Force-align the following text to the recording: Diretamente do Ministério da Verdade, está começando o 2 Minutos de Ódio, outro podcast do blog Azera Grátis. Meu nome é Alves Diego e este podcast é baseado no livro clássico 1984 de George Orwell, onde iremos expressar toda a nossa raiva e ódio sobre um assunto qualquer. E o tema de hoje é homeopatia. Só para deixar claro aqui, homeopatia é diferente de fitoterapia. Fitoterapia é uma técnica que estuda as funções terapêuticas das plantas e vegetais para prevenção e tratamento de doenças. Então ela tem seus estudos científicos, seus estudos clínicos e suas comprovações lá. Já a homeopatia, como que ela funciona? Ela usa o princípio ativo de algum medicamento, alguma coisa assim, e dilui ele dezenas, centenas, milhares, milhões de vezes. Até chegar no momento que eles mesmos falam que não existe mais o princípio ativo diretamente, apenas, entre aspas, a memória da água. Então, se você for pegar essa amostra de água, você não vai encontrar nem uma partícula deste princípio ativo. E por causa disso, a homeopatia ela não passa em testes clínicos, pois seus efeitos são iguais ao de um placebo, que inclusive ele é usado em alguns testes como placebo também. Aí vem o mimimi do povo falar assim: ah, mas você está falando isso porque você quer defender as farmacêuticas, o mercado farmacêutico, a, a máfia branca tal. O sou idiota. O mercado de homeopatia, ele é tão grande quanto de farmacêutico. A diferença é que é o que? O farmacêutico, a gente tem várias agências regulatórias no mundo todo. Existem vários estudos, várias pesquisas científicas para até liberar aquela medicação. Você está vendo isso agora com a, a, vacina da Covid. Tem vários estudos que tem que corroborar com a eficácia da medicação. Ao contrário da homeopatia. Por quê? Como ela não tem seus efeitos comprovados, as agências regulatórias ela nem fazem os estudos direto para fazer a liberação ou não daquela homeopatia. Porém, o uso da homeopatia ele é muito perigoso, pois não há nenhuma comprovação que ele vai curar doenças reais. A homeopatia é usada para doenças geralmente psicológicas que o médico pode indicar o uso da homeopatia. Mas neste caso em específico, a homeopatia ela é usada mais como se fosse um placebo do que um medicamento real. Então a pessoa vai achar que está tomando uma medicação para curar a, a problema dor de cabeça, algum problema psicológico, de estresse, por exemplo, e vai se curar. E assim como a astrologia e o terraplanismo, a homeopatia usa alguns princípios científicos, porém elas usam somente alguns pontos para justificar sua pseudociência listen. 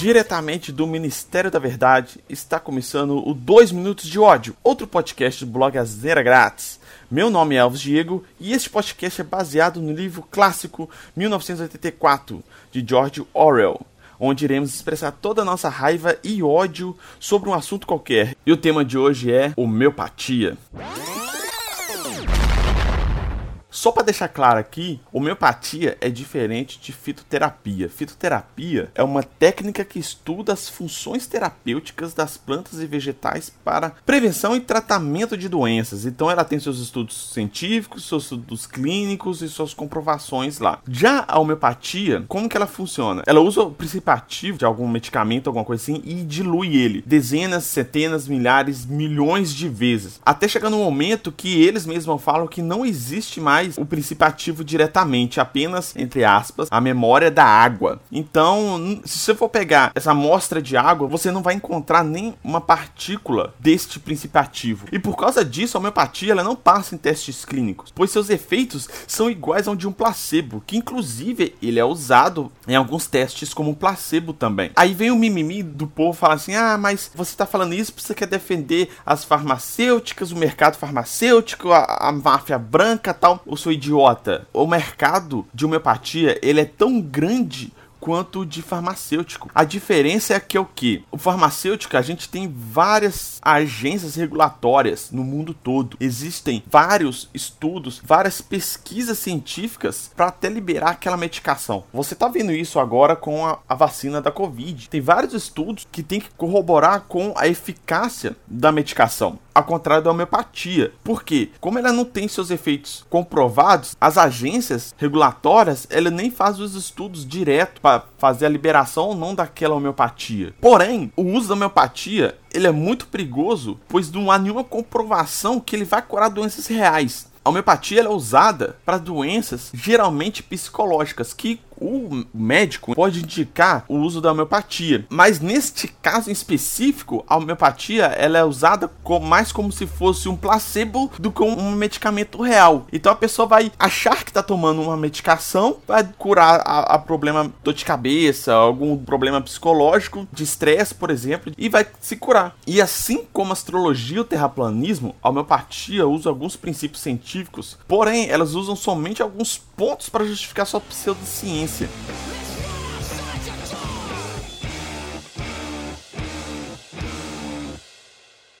Diretamente 0.00 0.72
do 0.72 0.86
Ministério 0.86 1.50
da 1.50 1.58
Verdade, 1.58 2.24
está 2.26 2.58
começando 2.58 3.22
o 3.22 3.34
2 3.34 3.70
Minutos 3.70 4.06
de 4.06 4.18
Ódio, 4.18 4.56
outro 4.64 4.86
podcast 4.86 5.44
do 5.44 5.50
blog 5.50 5.76
Azera 5.76 6.22
Grátis. 6.22 6.80
Meu 7.10 7.28
nome 7.28 7.54
é 7.54 7.58
Alves 7.58 7.82
Diego 7.82 8.24
e 8.40 8.54
este 8.54 8.70
podcast 8.70 9.20
é 9.20 9.24
baseado 9.24 9.78
no 9.78 9.92
livro 9.92 10.24
clássico 10.30 10.88
1984 11.14 12.42
de 12.72 12.82
George 12.88 13.22
Orwell, 13.34 13.82
onde 14.18 14.46
iremos 14.46 14.74
expressar 14.74 15.12
toda 15.12 15.42
a 15.42 15.44
nossa 15.44 15.68
raiva 15.68 16.16
e 16.24 16.42
ódio 16.42 16.96
sobre 17.18 17.50
um 17.50 17.54
assunto 17.54 17.86
qualquer. 17.86 18.34
E 18.46 18.50
o 18.50 18.56
tema 18.56 18.82
de 18.82 18.96
hoje 18.96 19.30
é 19.30 19.52
homeopatia. 19.54 20.56
Só 23.80 23.90
para 23.90 24.02
deixar 24.02 24.28
claro 24.28 24.58
aqui, 24.58 25.00
homeopatia 25.10 25.96
é 26.02 26.10
diferente 26.10 26.78
de 26.78 26.92
fitoterapia. 26.92 27.88
Fitoterapia 27.88 28.90
é 28.94 29.02
uma 29.02 29.22
técnica 29.22 29.86
que 29.86 29.98
estuda 29.98 30.52
as 30.52 30.68
funções 30.68 31.26
terapêuticas 31.26 32.12
das 32.12 32.36
plantas 32.36 32.78
e 32.78 32.86
vegetais 32.86 33.50
para 33.64 33.88
prevenção 34.04 34.54
e 34.54 34.60
tratamento 34.60 35.34
de 35.34 35.48
doenças. 35.48 36.04
Então 36.04 36.30
ela 36.30 36.44
tem 36.44 36.60
seus 36.60 36.78
estudos 36.78 37.32
científicos, 37.32 38.06
seus 38.06 38.24
estudos 38.24 38.66
clínicos 38.66 39.40
e 39.40 39.48
suas 39.48 39.72
comprovações 39.72 40.58
lá. 40.58 40.80
Já 40.86 41.24
a 41.26 41.38
homeopatia, 41.38 42.22
como 42.28 42.50
que 42.50 42.58
ela 42.58 42.66
funciona? 42.66 43.22
Ela 43.24 43.40
usa 43.40 43.62
o 43.62 43.70
princípio 43.70 44.12
ativo 44.12 44.58
de 44.58 44.66
algum 44.66 44.86
medicamento, 44.86 45.46
alguma 45.46 45.64
coisa 45.64 45.82
assim, 45.82 46.02
e 46.04 46.16
dilui 46.16 46.76
ele 46.76 47.02
dezenas, 47.06 47.64
centenas, 47.64 48.28
milhares, 48.28 48.84
milhões 48.84 49.54
de 49.54 49.70
vezes. 49.70 50.20
Até 50.22 50.46
chegar 50.46 50.68
no 50.68 50.76
momento 50.76 51.32
que 51.32 51.62
eles 51.62 51.86
mesmos 51.86 52.22
falam 52.22 52.46
que 52.46 52.60
não 52.60 52.84
existe 52.84 53.40
mais 53.40 53.69
o 53.78 53.84
princípio 53.84 54.26
ativo 54.26 54.64
diretamente, 54.64 55.40
apenas, 55.40 55.94
entre 55.96 56.24
aspas, 56.24 56.68
a 56.70 56.80
memória 56.80 57.30
da 57.30 57.44
água. 57.44 58.00
Então, 58.10 59.00
se 59.04 59.18
você 59.18 59.34
for 59.34 59.48
pegar 59.48 59.92
essa 59.94 60.12
amostra 60.12 60.60
de 60.60 60.76
água, 60.76 61.08
você 61.08 61.30
não 61.30 61.42
vai 61.42 61.54
encontrar 61.54 62.04
nem 62.04 62.34
uma 62.42 62.60
partícula 62.60 63.54
deste 63.58 63.98
princípio 63.98 64.40
ativo. 64.40 64.86
E 64.92 64.98
por 64.98 65.16
causa 65.16 65.44
disso, 65.44 65.76
a 65.76 65.80
homeopatia 65.80 66.32
ela 66.32 66.44
não 66.44 66.56
passa 66.56 66.94
em 66.94 66.98
testes 66.98 67.44
clínicos, 67.44 67.92
pois 67.94 68.10
seus 68.10 68.30
efeitos 68.30 68.88
são 69.06 69.30
iguais 69.30 69.66
ao 69.66 69.76
de 69.76 69.88
um 69.88 69.92
placebo, 69.92 70.62
que 70.66 70.76
inclusive 70.76 71.54
ele 71.62 71.78
é 71.78 71.84
usado 71.84 72.50
em 72.66 72.74
alguns 72.76 73.06
testes 73.06 73.54
como 73.54 73.74
placebo 73.74 74.32
também. 74.32 74.70
Aí 74.76 74.94
vem 74.94 75.10
o 75.10 75.16
mimimi 75.16 75.62
do 75.62 75.86
povo 75.86 76.16
falar 76.16 76.34
assim: 76.34 76.54
ah, 76.54 76.76
mas 76.78 77.10
você 77.14 77.30
está 77.30 77.46
falando 77.46 77.74
isso 77.74 77.92
porque 77.92 78.06
você 78.06 78.14
quer 78.14 78.26
defender 78.26 78.90
as 79.04 79.24
farmacêuticas, 79.24 80.30
o 80.30 80.36
mercado 80.36 80.76
farmacêutico, 80.76 81.72
a, 81.72 82.08
a 82.08 82.12
máfia 82.12 82.58
branca 82.58 83.12
tal. 83.12 83.42
O 83.46 83.56
sou 83.60 83.70
idiota. 83.70 84.48
O 84.52 84.66
mercado 84.66 85.46
de 85.52 85.64
homeopatia, 85.64 86.38
ele 86.42 86.60
é 86.60 86.64
tão 86.64 87.00
grande 87.00 87.72
quanto 88.00 88.46
de 88.46 88.62
farmacêutico. 88.62 89.50
A 89.54 89.62
diferença 89.62 90.34
é 90.34 90.40
que 90.40 90.56
é 90.56 90.60
o 90.60 90.64
que? 90.64 91.04
O 91.12 91.18
farmacêutico, 91.18 91.96
a 91.96 92.02
gente 92.02 92.28
tem 92.28 92.48
várias 92.48 93.38
agências 93.42 94.14
regulatórias 94.14 95.10
no 95.12 95.22
mundo 95.22 95.52
todo. 95.52 95.96
Existem 96.00 96.62
vários 96.68 97.28
estudos, 97.34 98.00
várias 98.02 98.40
pesquisas 98.40 99.18
científicas 99.18 100.10
para 100.16 100.28
até 100.28 100.48
liberar 100.48 100.90
aquela 100.90 101.16
medicação. 101.16 101.84
Você 101.92 102.14
está 102.14 102.26
vendo 102.28 102.52
isso 102.52 102.80
agora 102.80 103.14
com 103.14 103.46
a, 103.46 103.58
a, 103.68 103.74
vacina 103.74 104.20
da 104.20 104.32
Covid. 104.32 104.88
Tem 104.88 105.00
vários 105.00 105.34
estudos 105.34 105.86
que 105.92 106.02
tem 106.02 106.20
que 106.20 106.30
corroborar 106.30 107.04
com 107.06 107.34
a 107.36 107.46
eficácia 107.46 108.34
da 108.46 108.72
medicação. 108.72 109.38
Ao 109.54 109.64
contrário 109.64 110.04
da 110.04 110.10
homeopatia. 110.10 110.92
Por 111.02 111.24
quê? 111.24 111.50
Como 111.60 111.78
ela 111.78 111.92
não 111.92 112.04
tem 112.04 112.28
seus 112.28 112.50
efeitos 112.50 113.04
comprovados, 113.10 113.96
as 114.00 114.16
agências 114.16 114.94
regulatórias 114.96 115.86
ela 115.90 116.10
nem 116.10 116.30
fazem 116.30 116.64
os 116.64 116.74
estudos 116.74 117.26
direto 117.26 117.80
para 117.80 118.04
fazer 118.18 118.46
a 118.46 118.50
liberação 118.50 119.08
ou 119.08 119.14
não 119.14 119.34
daquela 119.34 119.74
homeopatia. 119.74 120.54
Porém, 120.60 121.12
o 121.16 121.22
uso 121.22 121.48
da 121.48 121.54
homeopatia 121.54 122.38
ele 122.52 122.66
é 122.66 122.72
muito 122.72 123.06
perigoso, 123.06 123.78
pois 123.88 124.10
não 124.10 124.30
há 124.30 124.38
nenhuma 124.38 124.64
comprovação 124.64 125.60
que 125.60 125.76
ele 125.76 125.84
vai 125.84 126.02
curar 126.02 126.28
doenças 126.28 126.66
reais. 126.66 127.30
A 127.42 127.48
homeopatia 127.48 128.02
é 128.02 128.08
usada 128.08 128.76
para 128.84 128.98
doenças 128.98 129.70
geralmente 129.72 130.42
psicológicas 130.42 131.32
que 131.32 131.58
o 131.80 132.24
médico 132.34 132.94
pode 132.94 133.20
indicar 133.20 133.84
o 133.88 133.96
uso 133.96 134.20
da 134.20 134.30
homeopatia. 134.30 135.06
Mas 135.08 135.40
neste 135.40 135.88
caso 135.88 136.28
em 136.28 136.32
específico, 136.32 137.24
a 137.26 137.36
homeopatia 137.36 138.04
ela 138.06 138.38
é 138.38 138.44
usada 138.44 138.90
mais 139.22 139.50
como 139.50 139.72
se 139.72 139.86
fosse 139.86 140.28
um 140.28 140.36
placebo 140.36 141.10
do 141.18 141.32
que 141.32 141.42
um 141.42 141.72
medicamento 141.72 142.42
real. 142.42 142.86
Então 142.92 143.10
a 143.10 143.16
pessoa 143.16 143.46
vai 143.46 143.72
achar 143.78 144.22
que 144.22 144.30
está 144.30 144.42
tomando 144.42 144.82
uma 144.82 144.96
medicação 144.96 145.78
para 145.86 146.04
curar 146.04 146.60
a, 146.64 146.94
a 146.94 146.98
problema 146.98 147.50
dor 147.64 147.74
de 147.74 147.84
cabeça, 147.84 148.52
algum 148.52 148.96
problema 148.96 149.40
psicológico, 149.40 150.28
de 150.32 150.44
estresse, 150.44 150.94
por 150.94 151.10
exemplo, 151.10 151.52
e 151.56 151.68
vai 151.68 151.86
se 152.00 152.16
curar. 152.16 152.54
E 152.66 152.80
assim 152.80 153.24
como 153.32 153.50
a 153.50 153.54
astrologia 153.54 154.18
e 154.18 154.20
o 154.20 154.24
terraplanismo, 154.24 155.14
a 155.22 155.28
homeopatia 155.28 156.06
usa 156.06 156.28
alguns 156.28 156.56
princípios 156.56 157.02
científicos, 157.02 157.78
porém 157.88 158.28
elas 158.28 158.54
usam 158.54 158.76
somente 158.76 159.22
alguns 159.22 159.58
pontos 159.58 160.08
para 160.08 160.24
justificar 160.24 160.66
sua 160.66 160.80
pseudociência 160.80 161.69
listen. 161.70 162.29